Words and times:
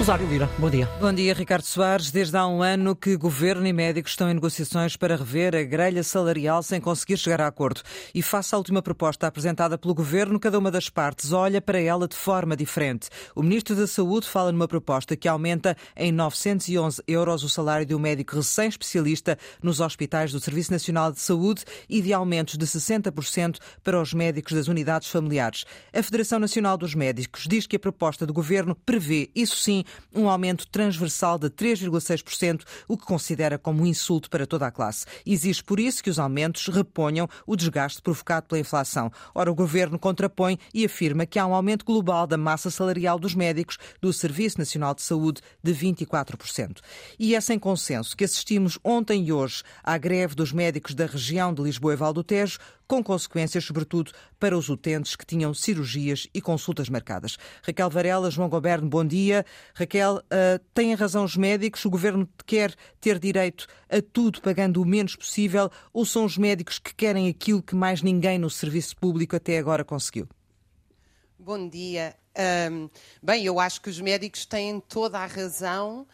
Rosário 0.00 0.26
Lira, 0.26 0.48
bom 0.56 0.70
dia. 0.70 0.88
Bom 0.98 1.12
dia, 1.12 1.34
Ricardo 1.34 1.62
Soares. 1.62 2.10
Desde 2.10 2.34
há 2.34 2.46
um 2.46 2.62
ano 2.62 2.96
que 2.96 3.18
governo 3.18 3.66
e 3.66 3.72
médicos 3.72 4.12
estão 4.12 4.30
em 4.30 4.32
negociações 4.34 4.96
para 4.96 5.14
rever 5.14 5.54
a 5.54 5.62
grelha 5.62 6.02
salarial 6.02 6.62
sem 6.62 6.80
conseguir 6.80 7.18
chegar 7.18 7.42
a 7.42 7.46
acordo. 7.46 7.82
E 8.14 8.22
face 8.22 8.54
à 8.54 8.58
última 8.58 8.80
proposta 8.80 9.26
apresentada 9.26 9.76
pelo 9.76 9.92
governo, 9.92 10.40
cada 10.40 10.58
uma 10.58 10.70
das 10.70 10.88
partes 10.88 11.32
olha 11.32 11.60
para 11.60 11.78
ela 11.78 12.08
de 12.08 12.16
forma 12.16 12.56
diferente. 12.56 13.10
O 13.34 13.42
ministro 13.42 13.76
da 13.76 13.86
Saúde 13.86 14.26
fala 14.26 14.50
numa 14.50 14.66
proposta 14.66 15.14
que 15.14 15.28
aumenta 15.28 15.76
em 15.94 16.10
911 16.10 17.02
euros 17.06 17.44
o 17.44 17.48
salário 17.50 17.84
de 17.84 17.94
um 17.94 17.98
médico 17.98 18.36
recém-especialista 18.36 19.36
nos 19.62 19.80
hospitais 19.80 20.32
do 20.32 20.40
Serviço 20.40 20.72
Nacional 20.72 21.12
de 21.12 21.20
Saúde 21.20 21.62
e 21.90 22.00
de 22.00 22.14
aumentos 22.14 22.56
de 22.56 22.64
60% 22.64 23.58
para 23.84 24.00
os 24.00 24.14
médicos 24.14 24.54
das 24.54 24.66
unidades 24.66 25.10
familiares. 25.10 25.66
A 25.92 26.02
Federação 26.02 26.38
Nacional 26.38 26.78
dos 26.78 26.94
Médicos 26.94 27.44
diz 27.46 27.66
que 27.66 27.76
a 27.76 27.78
proposta 27.78 28.24
do 28.24 28.32
governo 28.32 28.74
prevê, 28.74 29.28
isso 29.34 29.58
sim, 29.58 29.84
um 30.14 30.28
aumento 30.28 30.66
transversal 30.66 31.38
de 31.38 31.48
3,6%, 31.48 32.62
o 32.88 32.96
que 32.96 33.04
considera 33.04 33.58
como 33.58 33.82
um 33.82 33.86
insulto 33.86 34.28
para 34.28 34.46
toda 34.46 34.66
a 34.66 34.70
classe. 34.70 35.06
Exige 35.24 35.62
por 35.62 35.78
isso 35.78 36.02
que 36.02 36.10
os 36.10 36.18
aumentos 36.18 36.66
reponham 36.68 37.28
o 37.46 37.56
desgaste 37.56 38.02
provocado 38.02 38.46
pela 38.46 38.60
inflação. 38.60 39.10
Ora, 39.34 39.50
o 39.50 39.54
governo 39.54 39.98
contrapõe 39.98 40.58
e 40.72 40.84
afirma 40.84 41.26
que 41.26 41.38
há 41.38 41.46
um 41.46 41.54
aumento 41.54 41.84
global 41.84 42.26
da 42.26 42.36
massa 42.36 42.70
salarial 42.70 43.18
dos 43.18 43.34
médicos 43.34 43.78
do 44.00 44.12
Serviço 44.12 44.58
Nacional 44.58 44.94
de 44.94 45.02
Saúde 45.02 45.40
de 45.62 45.72
24%. 45.72 46.78
E 47.18 47.34
é 47.34 47.40
sem 47.40 47.58
consenso 47.58 48.16
que 48.16 48.24
assistimos 48.24 48.78
ontem 48.82 49.24
e 49.24 49.32
hoje 49.32 49.62
à 49.82 49.96
greve 49.96 50.34
dos 50.34 50.52
médicos 50.52 50.94
da 50.94 51.06
região 51.06 51.52
de 51.52 51.62
Lisboa 51.62 51.92
e 51.92 51.96
Val 51.96 52.12
do 52.12 52.24
Tejo, 52.24 52.58
com 52.90 53.04
consequências, 53.04 53.62
sobretudo, 53.62 54.10
para 54.36 54.58
os 54.58 54.68
utentes 54.68 55.14
que 55.14 55.24
tinham 55.24 55.54
cirurgias 55.54 56.26
e 56.34 56.40
consultas 56.40 56.88
marcadas. 56.88 57.36
Raquel 57.62 57.88
Varela, 57.88 58.32
João 58.32 58.48
Goberno, 58.48 58.88
bom 58.88 59.04
dia. 59.04 59.46
Raquel, 59.76 60.16
uh, 60.16 60.58
têm 60.74 60.92
razão 60.94 61.22
os 61.22 61.36
médicos? 61.36 61.84
O 61.84 61.90
governo 61.90 62.28
quer 62.44 62.74
ter 63.00 63.20
direito 63.20 63.68
a 63.88 64.02
tudo 64.02 64.40
pagando 64.40 64.82
o 64.82 64.84
menos 64.84 65.14
possível 65.14 65.70
ou 65.92 66.04
são 66.04 66.24
os 66.24 66.36
médicos 66.36 66.80
que 66.80 66.92
querem 66.92 67.28
aquilo 67.28 67.62
que 67.62 67.76
mais 67.76 68.02
ninguém 68.02 68.40
no 68.40 68.50
serviço 68.50 68.96
público 68.96 69.36
até 69.36 69.56
agora 69.56 69.84
conseguiu? 69.84 70.28
Bom 71.38 71.68
dia. 71.68 72.16
Um, 72.72 72.90
bem, 73.22 73.44
eu 73.44 73.60
acho 73.60 73.80
que 73.80 73.88
os 73.88 74.00
médicos 74.00 74.44
têm 74.44 74.80
toda 74.80 75.20
a 75.20 75.26
razão 75.26 76.08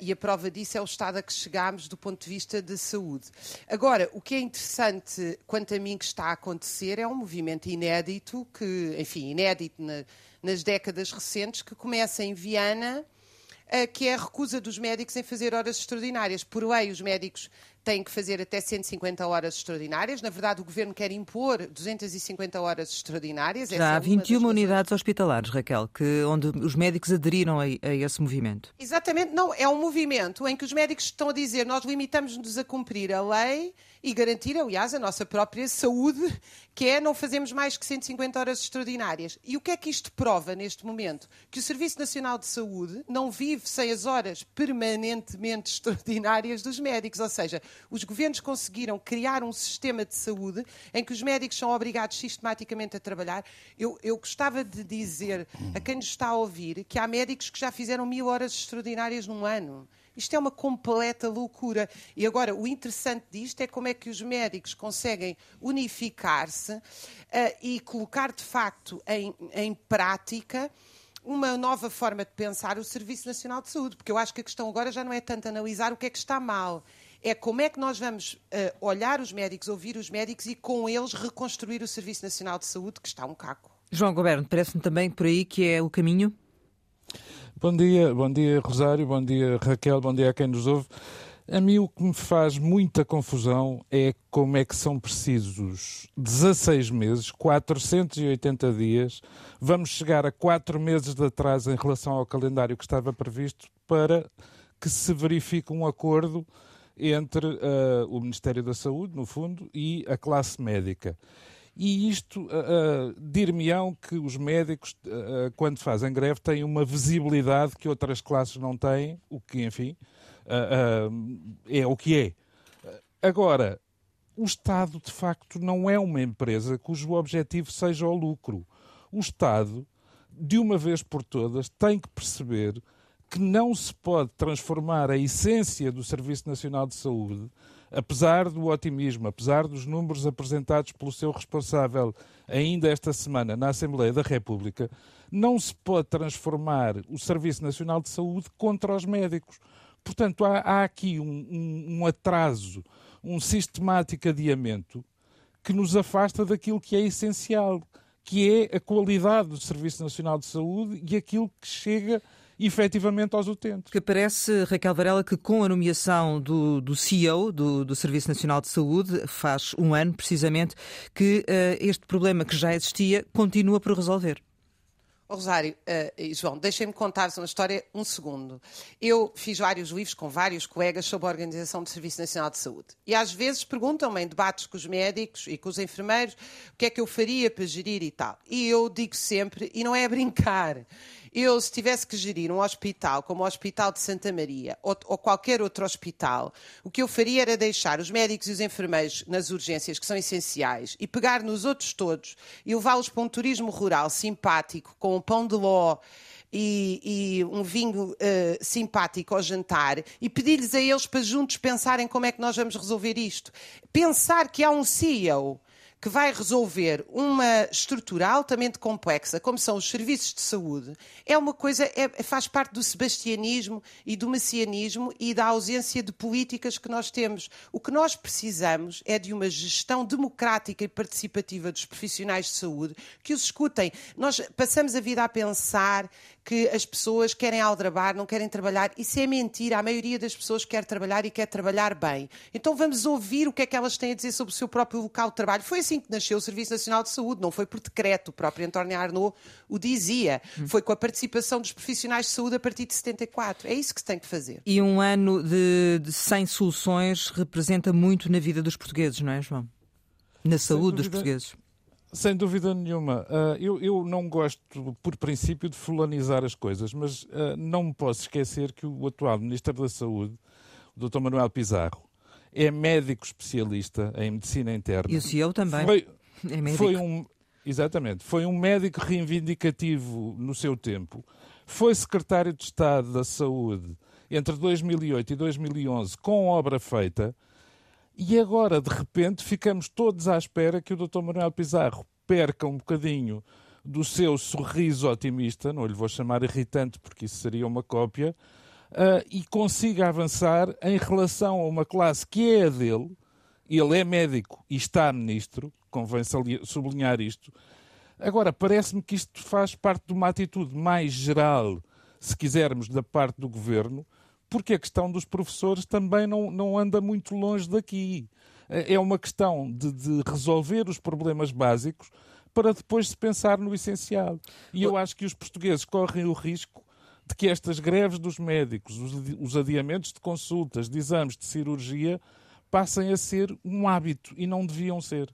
e 0.00 0.10
a 0.10 0.16
prova 0.16 0.50
disso 0.50 0.78
é 0.78 0.80
o 0.80 0.84
estado 0.84 1.18
a 1.18 1.22
que 1.22 1.32
chegámos 1.32 1.88
do 1.88 1.96
ponto 1.96 2.24
de 2.24 2.30
vista 2.30 2.62
de 2.62 2.78
saúde. 2.78 3.30
Agora, 3.68 4.08
o 4.12 4.20
que 4.20 4.34
é 4.34 4.40
interessante, 4.40 5.38
quanto 5.46 5.74
a 5.74 5.78
mim, 5.78 5.98
que 5.98 6.04
está 6.04 6.24
a 6.24 6.32
acontecer 6.32 6.98
é 6.98 7.06
um 7.06 7.14
movimento 7.14 7.66
inédito, 7.66 8.46
que, 8.52 8.96
enfim, 8.98 9.30
inédito 9.30 9.82
na, 9.82 10.04
nas 10.42 10.62
décadas 10.62 11.12
recentes, 11.12 11.62
que 11.62 11.74
começa 11.74 12.24
em 12.24 12.34
Viana, 12.34 13.04
uh, 13.66 13.92
que 13.92 14.08
é 14.08 14.14
a 14.14 14.18
recusa 14.18 14.60
dos 14.60 14.78
médicos 14.78 15.16
em 15.16 15.22
fazer 15.22 15.54
horas 15.54 15.78
extraordinárias. 15.78 16.42
Por 16.42 16.64
lei, 16.64 16.90
os 16.90 17.00
médicos 17.00 17.50
têm 17.88 18.04
que 18.04 18.10
fazer 18.10 18.38
até 18.38 18.60
150 18.60 19.26
horas 19.26 19.54
extraordinárias. 19.54 20.20
Na 20.20 20.28
verdade, 20.28 20.60
o 20.60 20.64
governo 20.64 20.92
quer 20.92 21.10
impor 21.10 21.66
250 21.66 22.60
horas 22.60 22.90
extraordinárias. 22.90 23.70
Já 23.70 23.94
há 23.94 23.96
é 23.96 24.00
21 24.00 24.46
unidades 24.46 24.92
hospitalares, 24.92 25.48
Raquel, 25.48 25.88
que, 25.88 26.22
onde 26.24 26.48
os 26.48 26.74
médicos 26.74 27.10
aderiram 27.10 27.58
a, 27.58 27.64
a, 27.64 27.94
esse 27.94 28.20
movimento. 28.20 28.74
Exatamente, 28.78 29.32
não. 29.32 29.54
É 29.54 29.66
um 29.66 29.80
movimento 29.80 30.46
em 30.46 30.54
que 30.54 30.66
os 30.66 30.72
médicos 30.74 31.04
estão 31.06 31.30
a 31.30 31.32
dizer 31.32 31.64
nós 31.64 31.82
limitamos-nos 31.82 32.58
a 32.58 32.64
cumprir 32.64 33.10
a 33.10 33.22
lei 33.22 33.72
e 34.02 34.14
garantir, 34.14 34.56
aliás, 34.56 34.94
a 34.94 34.98
nossa 34.98 35.26
própria 35.26 35.66
saúde, 35.68 36.20
que 36.74 36.88
é 36.88 37.00
não 37.00 37.14
fazemos 37.14 37.52
mais 37.52 37.76
que 37.76 37.84
150 37.84 38.38
horas 38.38 38.60
extraordinárias. 38.60 39.38
E 39.44 39.56
o 39.56 39.60
que 39.60 39.70
é 39.70 39.76
que 39.76 39.90
isto 39.90 40.12
prova 40.12 40.54
neste 40.54 40.86
momento? 40.86 41.28
Que 41.50 41.58
o 41.58 41.62
Serviço 41.62 41.98
Nacional 41.98 42.38
de 42.38 42.46
Saúde 42.46 43.02
não 43.08 43.30
vive 43.30 43.68
sem 43.68 43.90
as 43.90 44.06
horas 44.06 44.42
permanentemente 44.42 45.72
extraordinárias 45.72 46.62
dos 46.62 46.78
médicos, 46.78 47.20
ou 47.20 47.28
seja, 47.28 47.60
os 47.90 48.04
governos 48.04 48.40
conseguiram 48.40 48.98
criar 48.98 49.42
um 49.42 49.52
sistema 49.52 50.04
de 50.04 50.14
saúde 50.14 50.64
em 50.92 51.04
que 51.04 51.12
os 51.12 51.22
médicos 51.22 51.58
são 51.58 51.70
obrigados 51.70 52.18
sistematicamente 52.18 52.96
a 52.96 53.00
trabalhar. 53.00 53.44
Eu, 53.78 53.98
eu 54.02 54.16
gostava 54.16 54.64
de 54.64 54.84
dizer 54.84 55.46
a 55.74 55.80
quem 55.80 55.96
nos 55.96 56.06
está 56.06 56.28
a 56.28 56.36
ouvir 56.36 56.84
que 56.84 56.98
há 56.98 57.06
médicos 57.06 57.50
que 57.50 57.58
já 57.58 57.70
fizeram 57.70 58.06
mil 58.06 58.26
horas 58.26 58.52
extraordinárias 58.52 59.26
num 59.26 59.44
ano. 59.44 59.88
Isto 60.18 60.34
é 60.34 60.38
uma 60.38 60.50
completa 60.50 61.28
loucura. 61.28 61.88
E 62.16 62.26
agora, 62.26 62.52
o 62.52 62.66
interessante 62.66 63.24
disto 63.30 63.60
é 63.60 63.68
como 63.68 63.86
é 63.86 63.94
que 63.94 64.10
os 64.10 64.20
médicos 64.20 64.74
conseguem 64.74 65.36
unificar-se 65.60 66.72
uh, 66.72 66.82
e 67.62 67.78
colocar 67.78 68.32
de 68.32 68.42
facto 68.42 69.00
em, 69.06 69.32
em 69.52 69.72
prática 69.74 70.68
uma 71.24 71.56
nova 71.56 71.88
forma 71.88 72.24
de 72.24 72.32
pensar 72.32 72.78
o 72.78 72.84
Serviço 72.84 73.28
Nacional 73.28 73.62
de 73.62 73.68
Saúde, 73.68 73.96
porque 73.96 74.10
eu 74.10 74.18
acho 74.18 74.34
que 74.34 74.40
a 74.40 74.44
questão 74.44 74.68
agora 74.68 74.90
já 74.90 75.04
não 75.04 75.12
é 75.12 75.20
tanto 75.20 75.46
analisar 75.46 75.92
o 75.92 75.96
que 75.96 76.06
é 76.06 76.10
que 76.10 76.18
está 76.18 76.40
mal, 76.40 76.82
é 77.22 77.34
como 77.34 77.60
é 77.60 77.68
que 77.68 77.80
nós 77.80 77.98
vamos 77.98 78.34
uh, 78.34 78.86
olhar 78.86 79.20
os 79.20 79.32
médicos, 79.32 79.68
ouvir 79.68 79.96
os 79.96 80.10
médicos 80.10 80.46
e 80.46 80.54
com 80.54 80.88
eles 80.88 81.12
reconstruir 81.12 81.82
o 81.82 81.88
Serviço 81.88 82.24
Nacional 82.24 82.58
de 82.58 82.66
Saúde, 82.66 83.00
que 83.00 83.08
está 83.08 83.26
um 83.26 83.34
caco. 83.34 83.70
João 83.90 84.14
Goberno, 84.14 84.46
parece-me 84.46 84.82
também 84.82 85.10
por 85.10 85.26
aí 85.26 85.44
que 85.44 85.66
é 85.66 85.82
o 85.82 85.90
caminho? 85.90 86.32
Bom 87.60 87.76
dia, 87.76 88.14
bom 88.14 88.32
dia 88.32 88.60
Rosário, 88.60 89.06
bom 89.06 89.24
dia 89.24 89.58
Raquel, 89.60 90.00
bom 90.00 90.14
dia 90.14 90.30
a 90.30 90.34
quem 90.34 90.46
nos 90.46 90.66
ouve. 90.66 90.86
A 91.50 91.60
mim 91.60 91.78
o 91.78 91.88
que 91.88 92.02
me 92.02 92.12
faz 92.12 92.58
muita 92.58 93.06
confusão 93.06 93.84
é 93.90 94.14
como 94.30 94.56
é 94.58 94.64
que 94.66 94.76
são 94.76 95.00
precisos 95.00 96.06
16 96.14 96.90
meses, 96.90 97.30
480 97.30 98.72
dias, 98.74 99.22
vamos 99.58 99.88
chegar 99.88 100.26
a 100.26 100.30
4 100.30 100.78
meses 100.78 101.14
de 101.14 101.24
atraso 101.24 101.72
em 101.72 101.76
relação 101.76 102.12
ao 102.12 102.26
calendário 102.26 102.76
que 102.76 102.84
estava 102.84 103.12
previsto 103.14 103.66
para 103.86 104.30
que 104.78 104.90
se 104.90 105.12
verifique 105.14 105.72
um 105.72 105.86
acordo 105.86 106.46
entre 106.98 107.46
uh, 107.46 108.06
o 108.08 108.20
Ministério 108.20 108.62
da 108.62 108.74
Saúde, 108.74 109.16
no 109.16 109.24
fundo, 109.24 109.70
e 109.72 110.04
a 110.08 110.16
classe 110.16 110.60
médica. 110.60 111.16
E 111.78 112.10
isto, 112.10 112.40
uh, 112.40 112.46
uh, 112.46 113.20
dir-me-ão 113.20 113.94
que 113.94 114.16
os 114.16 114.36
médicos, 114.36 114.96
uh, 115.06 115.52
quando 115.54 115.78
fazem 115.78 116.12
greve, 116.12 116.40
têm 116.40 116.64
uma 116.64 116.84
visibilidade 116.84 117.76
que 117.76 117.88
outras 117.88 118.20
classes 118.20 118.56
não 118.56 118.76
têm, 118.76 119.20
o 119.30 119.40
que, 119.40 119.64
enfim, 119.64 119.96
é 121.68 121.86
o 121.86 121.96
que 121.96 122.16
é. 122.16 122.32
Agora, 123.22 123.80
o 124.36 124.44
Estado, 124.44 124.98
de 124.98 125.12
facto, 125.12 125.60
não 125.60 125.88
é 125.88 125.96
uma 125.98 126.20
empresa 126.20 126.78
cujo 126.78 127.12
objetivo 127.12 127.70
seja 127.70 128.08
o 128.08 128.14
lucro. 128.14 128.66
O 129.12 129.20
Estado, 129.20 129.86
de 130.32 130.58
uma 130.58 130.76
vez 130.76 131.00
por 131.02 131.22
todas, 131.22 131.68
tem 131.68 131.98
que 132.00 132.08
perceber 132.08 132.82
que 133.30 133.38
não 133.38 133.74
se 133.74 133.94
pode 133.94 134.30
transformar 134.36 135.10
a 135.10 135.16
essência 135.16 135.92
do 135.92 136.02
Serviço 136.02 136.48
Nacional 136.48 136.86
de 136.86 136.94
Saúde, 136.94 137.50
apesar 137.90 138.48
do 138.48 138.66
otimismo, 138.66 139.28
apesar 139.28 139.66
dos 139.66 139.86
números 139.86 140.26
apresentados 140.26 140.92
pelo 140.92 141.12
seu 141.12 141.30
responsável 141.30 142.14
ainda 142.46 142.88
esta 142.88 143.12
semana 143.12 143.56
na 143.56 143.68
Assembleia 143.68 144.12
da 144.12 144.22
República, 144.22 144.90
não 145.30 145.58
se 145.58 145.74
pode 145.74 146.08
transformar 146.08 146.96
o 147.08 147.18
Serviço 147.18 147.62
Nacional 147.62 148.00
de 148.00 148.08
Saúde 148.08 148.46
contra 148.56 148.94
os 148.94 149.04
médicos. 149.04 149.58
Portanto, 150.02 150.44
há, 150.44 150.58
há 150.60 150.84
aqui 150.84 151.20
um, 151.20 151.46
um, 151.50 151.98
um 151.98 152.06
atraso, 152.06 152.82
um 153.22 153.38
sistemático 153.38 154.28
adiamento 154.28 155.04
que 155.62 155.72
nos 155.72 155.96
afasta 155.96 156.46
daquilo 156.46 156.80
que 156.80 156.96
é 156.96 157.00
essencial, 157.00 157.82
que 158.24 158.68
é 158.70 158.76
a 158.76 158.80
qualidade 158.80 159.50
do 159.50 159.60
Serviço 159.60 160.02
Nacional 160.02 160.38
de 160.38 160.46
Saúde 160.46 161.02
e 161.06 161.16
aquilo 161.16 161.50
que 161.60 161.66
chega 161.66 162.22
efetivamente 162.58 163.34
aos 163.34 163.46
utentes. 163.46 163.92
Que 163.92 164.00
parece, 164.00 164.64
Raquel 164.64 164.94
Varela, 164.94 165.22
que 165.22 165.36
com 165.36 165.62
a 165.62 165.68
nomeação 165.68 166.40
do, 166.40 166.80
do 166.80 166.96
CEO 166.96 167.52
do, 167.52 167.84
do 167.84 167.94
Serviço 167.94 168.28
Nacional 168.28 168.60
de 168.60 168.68
Saúde, 168.68 169.26
faz 169.26 169.74
um 169.78 169.94
ano 169.94 170.12
precisamente, 170.12 170.74
que 171.14 171.40
uh, 171.40 171.76
este 171.80 172.06
problema 172.06 172.44
que 172.44 172.56
já 172.56 172.74
existia 172.74 173.24
continua 173.32 173.78
por 173.78 173.92
resolver. 173.92 174.42
Rosário 175.30 175.72
uh, 175.72 176.12
e 176.16 176.32
João, 176.32 176.56
deixem-me 176.56 176.92
contar-vos 176.92 177.36
uma 177.36 177.44
história 177.44 177.84
um 177.94 178.02
segundo. 178.02 178.62
Eu 178.98 179.30
fiz 179.36 179.58
vários 179.58 179.90
livros 179.90 180.14
com 180.14 180.26
vários 180.26 180.66
colegas 180.66 181.04
sobre 181.04 181.26
a 181.26 181.30
organização 181.30 181.82
do 181.82 181.88
Serviço 181.90 182.18
Nacional 182.18 182.48
de 182.48 182.56
Saúde. 182.56 182.88
E 183.06 183.14
às 183.14 183.30
vezes 183.30 183.62
perguntam-me 183.62 184.22
em 184.22 184.26
debates 184.26 184.66
com 184.66 184.78
os 184.78 184.86
médicos 184.86 185.46
e 185.46 185.58
com 185.58 185.68
os 185.68 185.78
enfermeiros 185.78 186.34
o 186.72 186.76
que 186.78 186.86
é 186.86 186.90
que 186.90 187.00
eu 187.00 187.06
faria 187.06 187.50
para 187.50 187.66
gerir 187.66 188.02
e 188.02 188.10
tal. 188.10 188.38
E 188.48 188.68
eu 188.68 188.88
digo 188.88 189.14
sempre, 189.14 189.70
e 189.74 189.84
não 189.84 189.94
é 189.94 190.06
a 190.06 190.08
brincar, 190.08 190.86
eu, 191.34 191.60
se 191.60 191.70
tivesse 191.70 192.06
que 192.06 192.16
gerir 192.16 192.50
um 192.50 192.60
hospital 192.60 193.22
como 193.22 193.42
o 193.42 193.46
Hospital 193.46 193.92
de 193.92 194.00
Santa 194.00 194.32
Maria 194.32 194.78
ou, 194.82 194.96
ou, 195.06 195.18
qualquer 195.18 195.60
outro 195.62 195.84
hospital, 195.84 196.52
o 196.82 196.90
que 196.90 197.02
eu 197.02 197.08
faria 197.08 197.42
era 197.42 197.56
deixar 197.56 198.00
os 198.00 198.10
médicos 198.10 198.48
e 198.48 198.52
os 198.52 198.60
enfermeiros 198.60 199.24
nas 199.26 199.50
urgências, 199.50 199.98
que 199.98 200.06
são 200.06 200.16
essenciais, 200.16 200.96
e 200.98 201.06
pegar 201.06 201.42
nos 201.42 201.64
outros 201.64 201.92
todos 201.92 202.36
e 202.64 202.74
levá-los 202.74 203.08
para 203.08 203.22
um 203.22 203.28
turismo 203.28 203.70
rural 203.70 204.10
simpático, 204.10 204.96
com 204.98 205.16
um 205.16 205.20
pão 205.20 205.46
de 205.46 205.54
ló. 205.54 205.98
E, 206.50 207.40
e, 207.40 207.44
um 207.44 207.62
vinho 207.62 208.12
uh, 208.12 208.16
simpático 208.62 209.34
ao 209.34 209.42
jantar 209.42 210.02
e 210.18 210.30
pedir-lhes 210.30 210.74
a 210.74 210.80
eles 210.80 211.06
para 211.06 211.20
juntos 211.20 211.58
pensarem 211.58 212.08
como 212.08 212.24
é 212.24 212.32
que 212.32 212.40
nós 212.40 212.56
vamos 212.56 212.74
resolver 212.74 213.18
isto. 213.18 213.52
Pensar 213.92 214.48
que 214.48 214.64
há 214.64 214.70
um 214.70 214.82
CEO 214.82 215.60
que 216.00 216.08
vai 216.08 216.32
resolver 216.32 217.04
uma 217.08 217.68
estrutura 217.70 218.28
altamente 218.28 218.78
complexa, 218.78 219.40
como 219.40 219.58
são 219.58 219.76
os 219.76 219.88
serviços 219.88 220.32
de 220.32 220.40
saúde, 220.40 220.92
é 221.26 221.36
uma 221.36 221.52
coisa, 221.52 221.90
é, 221.96 222.22
faz 222.22 222.46
parte 222.46 222.72
do 222.72 222.82
sebastianismo 222.82 223.82
e 224.06 224.16
do 224.16 224.28
messianismo 224.28 225.12
e 225.18 225.34
da 225.34 225.46
ausência 225.46 226.02
de 226.02 226.12
políticas 226.12 226.78
que 226.78 226.88
nós 226.88 227.10
temos. 227.10 227.50
O 227.72 227.80
que 227.80 227.90
nós 227.90 228.14
precisamos 228.14 229.02
é 229.04 229.18
de 229.18 229.32
uma 229.32 229.50
gestão 229.50 230.04
democrática 230.04 230.84
e 230.84 230.88
participativa 230.88 231.72
dos 231.72 231.84
profissionais 231.84 232.46
de 232.46 232.52
saúde 232.52 232.94
que 233.22 233.34
os 233.34 233.42
escutem. 233.42 233.92
Nós 234.16 234.40
passamos 234.56 234.94
a 234.94 235.00
vida 235.00 235.24
a 235.24 235.28
pensar 235.28 236.08
que 236.48 236.66
as 236.70 236.86
pessoas 236.86 237.34
querem 237.34 237.60
aldrabar, 237.60 238.16
não 238.16 238.24
querem 238.24 238.48
trabalhar. 238.48 238.90
Isso 238.96 239.20
é 239.20 239.26
mentira. 239.26 239.76
A 239.76 239.82
maioria 239.82 240.18
das 240.18 240.34
pessoas 240.34 240.64
quer 240.64 240.82
trabalhar 240.82 241.26
e 241.26 241.30
quer 241.30 241.44
trabalhar 241.44 241.94
bem. 241.94 242.26
Então 242.54 242.74
vamos 242.74 243.04
ouvir 243.04 243.46
o 243.46 243.52
que 243.52 243.60
é 243.60 243.66
que 243.66 243.76
elas 243.76 243.98
têm 243.98 244.12
a 244.12 244.14
dizer 244.14 244.32
sobre 244.32 244.54
o 244.54 244.56
seu 244.56 244.66
próprio 244.66 245.02
local 245.02 245.28
de 245.28 245.36
trabalho. 245.36 245.62
Foi 245.62 245.80
assim 245.80 246.00
que 246.00 246.10
nasceu 246.10 246.38
o 246.38 246.40
Serviço 246.40 246.70
Nacional 246.70 247.02
de 247.02 247.10
Saúde, 247.10 247.42
não 247.42 247.50
foi 247.50 247.66
por 247.66 247.78
decreto. 247.80 248.28
O 248.28 248.32
próprio 248.32 248.66
António 248.66 248.98
Arnaud 248.98 249.36
o 249.68 249.78
dizia. 249.78 250.40
Foi 250.66 250.80
com 250.80 250.90
a 250.90 250.96
participação 250.96 251.60
dos 251.60 251.70
profissionais 251.70 252.24
de 252.24 252.32
saúde 252.32 252.56
a 252.56 252.60
partir 252.60 252.86
de 252.86 252.94
74. 252.94 253.68
É 253.68 253.74
isso 253.74 253.94
que 253.94 254.00
se 254.00 254.06
tem 254.06 254.18
que 254.18 254.26
fazer. 254.26 254.62
E 254.64 254.80
um 254.80 255.02
ano 255.02 255.42
de, 255.42 255.98
de 256.02 256.10
sem 256.14 256.46
soluções 256.46 257.28
representa 257.28 257.92
muito 257.92 258.32
na 258.32 258.38
vida 258.40 258.62
dos 258.62 258.74
portugueses, 258.74 259.20
não 259.20 259.32
é, 259.32 259.42
João? 259.42 259.68
Na 260.42 260.56
saúde 260.56 260.96
dos 260.96 261.08
portugueses. 261.08 261.52
Sem 262.12 262.34
dúvida 262.34 262.74
nenhuma. 262.74 263.26
Uh, 263.28 263.56
eu, 263.60 263.80
eu, 263.80 264.04
não 264.04 264.28
gosto, 264.28 264.60
por 265.02 265.16
princípio, 265.16 265.68
de 265.68 265.76
fulanizar 265.76 266.44
as 266.44 266.54
coisas, 266.54 266.94
mas 266.94 267.24
uh, 267.24 267.56
não 267.56 267.84
me 267.84 267.94
posso 267.94 268.22
esquecer 268.22 268.72
que 268.72 268.86
o 268.86 269.06
atual 269.06 269.38
Ministro 269.38 269.74
da 269.74 269.88
Saúde, 269.88 270.34
o 270.96 271.08
Dr. 271.08 271.20
Manuel 271.20 271.50
Pizarro, 271.50 272.08
é 272.52 272.70
médico 272.70 273.26
especialista 273.26 274.12
em 274.16 274.30
medicina 274.30 274.74
interna. 274.74 275.12
E 275.12 275.16
o 275.16 275.22
CEO 275.22 275.52
também. 275.52 275.84
Foi, 275.84 276.08
é 276.50 276.60
médico. 276.60 276.84
Foi 276.84 276.96
um, 276.96 277.26
exatamente. 277.64 278.24
Foi 278.24 278.46
um 278.46 278.56
médico 278.56 279.00
reivindicativo 279.00 280.34
no 280.38 280.54
seu 280.54 280.76
tempo. 280.76 281.22
Foi 281.66 281.94
secretário 281.94 282.54
de 282.54 282.64
Estado 282.64 283.12
da 283.12 283.22
Saúde 283.22 283.96
entre 284.30 284.56
2008 284.56 285.32
e 285.32 285.36
2011 285.36 286.16
com 286.18 286.46
obra 286.46 286.80
feita 286.80 287.34
e 288.18 288.36
agora, 288.40 288.80
de 288.80 288.90
repente, 288.90 289.44
ficamos 289.44 289.88
todos 289.88 290.26
à 290.26 290.36
espera 290.36 290.82
que 290.82 290.92
o 290.92 290.96
Dr. 290.96 291.22
Manuel 291.22 291.52
Pizarro 291.52 292.04
perca 292.26 292.66
um 292.66 292.76
bocadinho 292.76 293.44
do 293.84 294.02
seu 294.02 294.36
sorriso 294.36 295.08
otimista, 295.08 295.72
não 295.72 295.86
lhe 295.86 295.94
vou 295.94 296.08
chamar 296.08 296.42
irritante 296.42 296.98
porque 296.98 297.26
isso 297.26 297.36
seria 297.36 297.64
uma 297.64 297.80
cópia, 297.80 298.34
uh, 298.90 299.24
e 299.30 299.44
consiga 299.44 300.08
avançar 300.08 300.74
em 300.82 300.98
relação 300.98 301.60
a 301.60 301.66
uma 301.66 301.84
classe 301.84 302.26
que 302.26 302.56
é 302.56 302.64
a 302.64 302.68
dele. 302.68 303.16
Ele 303.70 303.98
é 303.98 304.02
médico 304.02 304.64
e 304.68 304.74
está 304.74 305.12
ministro, 305.12 305.72
convém 305.88 306.22
sublinhar 306.64 307.20
isto. 307.20 307.52
Agora, 308.18 308.52
parece-me 308.52 309.00
que 309.00 309.14
isto 309.14 309.40
faz 309.40 309.76
parte 309.76 310.04
de 310.08 310.12
uma 310.12 310.28
atitude 310.28 310.76
mais 310.76 311.12
geral, 311.12 311.80
se 312.18 312.36
quisermos, 312.36 312.88
da 312.88 313.02
parte 313.02 313.40
do 313.40 313.48
governo, 313.48 314.04
porque 314.48 314.74
a 314.74 314.78
questão 314.78 315.10
dos 315.10 315.24
professores 315.24 315.84
também 315.84 316.26
não, 316.26 316.50
não 316.50 316.78
anda 316.78 317.00
muito 317.00 317.34
longe 317.34 317.68
daqui. 317.68 318.28
É, 318.68 318.94
é 318.94 318.98
uma 318.98 319.18
questão 319.18 319.70
de, 319.70 319.92
de 319.92 320.22
resolver 320.26 320.88
os 320.88 320.98
problemas 320.98 321.50
básicos 321.52 322.10
para 322.52 322.72
depois 322.72 323.08
se 323.08 323.16
pensar 323.16 323.58
no 323.58 323.74
essencial. 323.74 324.38
E 324.72 324.82
eu 324.82 324.96
acho 324.96 325.16
que 325.16 325.24
os 325.24 325.34
portugueses 325.34 325.84
correm 325.84 326.24
o 326.24 326.32
risco 326.32 326.84
de 327.26 327.34
que 327.34 327.46
estas 327.46 327.78
greves 327.78 328.18
dos 328.18 328.38
médicos, 328.38 328.98
os 329.38 329.56
adiamentos 329.56 330.12
de 330.12 330.20
consultas, 330.20 330.88
de 330.88 330.98
exames 330.98 331.36
de 331.36 331.44
cirurgia, 331.44 332.20
passem 332.70 333.12
a 333.12 333.16
ser 333.16 333.56
um 333.64 333.86
hábito 333.86 334.34
e 334.36 334.46
não 334.46 334.64
deviam 334.64 335.00
ser. 335.00 335.32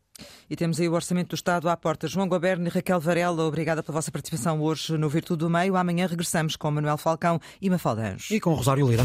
E 0.48 0.56
temos 0.56 0.80
aí 0.80 0.88
o 0.88 0.92
Orçamento 0.92 1.30
do 1.30 1.34
Estado 1.34 1.68
à 1.68 1.76
porta. 1.76 2.06
João 2.06 2.28
Goberno 2.28 2.66
e 2.66 2.70
Raquel 2.70 3.00
Varela, 3.00 3.44
obrigada 3.44 3.82
pela 3.82 3.94
vossa 3.94 4.10
participação 4.10 4.60
hoje 4.60 4.96
no 4.96 5.08
Virtude 5.08 5.40
do 5.40 5.50
Meio. 5.50 5.76
Amanhã 5.76 6.06
regressamos 6.06 6.56
com 6.56 6.70
Manuel 6.70 6.98
Falcão 6.98 7.40
e 7.60 7.68
Mafalda 7.68 8.12
Anjos. 8.12 8.30
E 8.30 8.40
com 8.40 8.54
Rosário 8.54 8.88
Lira. 8.88 9.04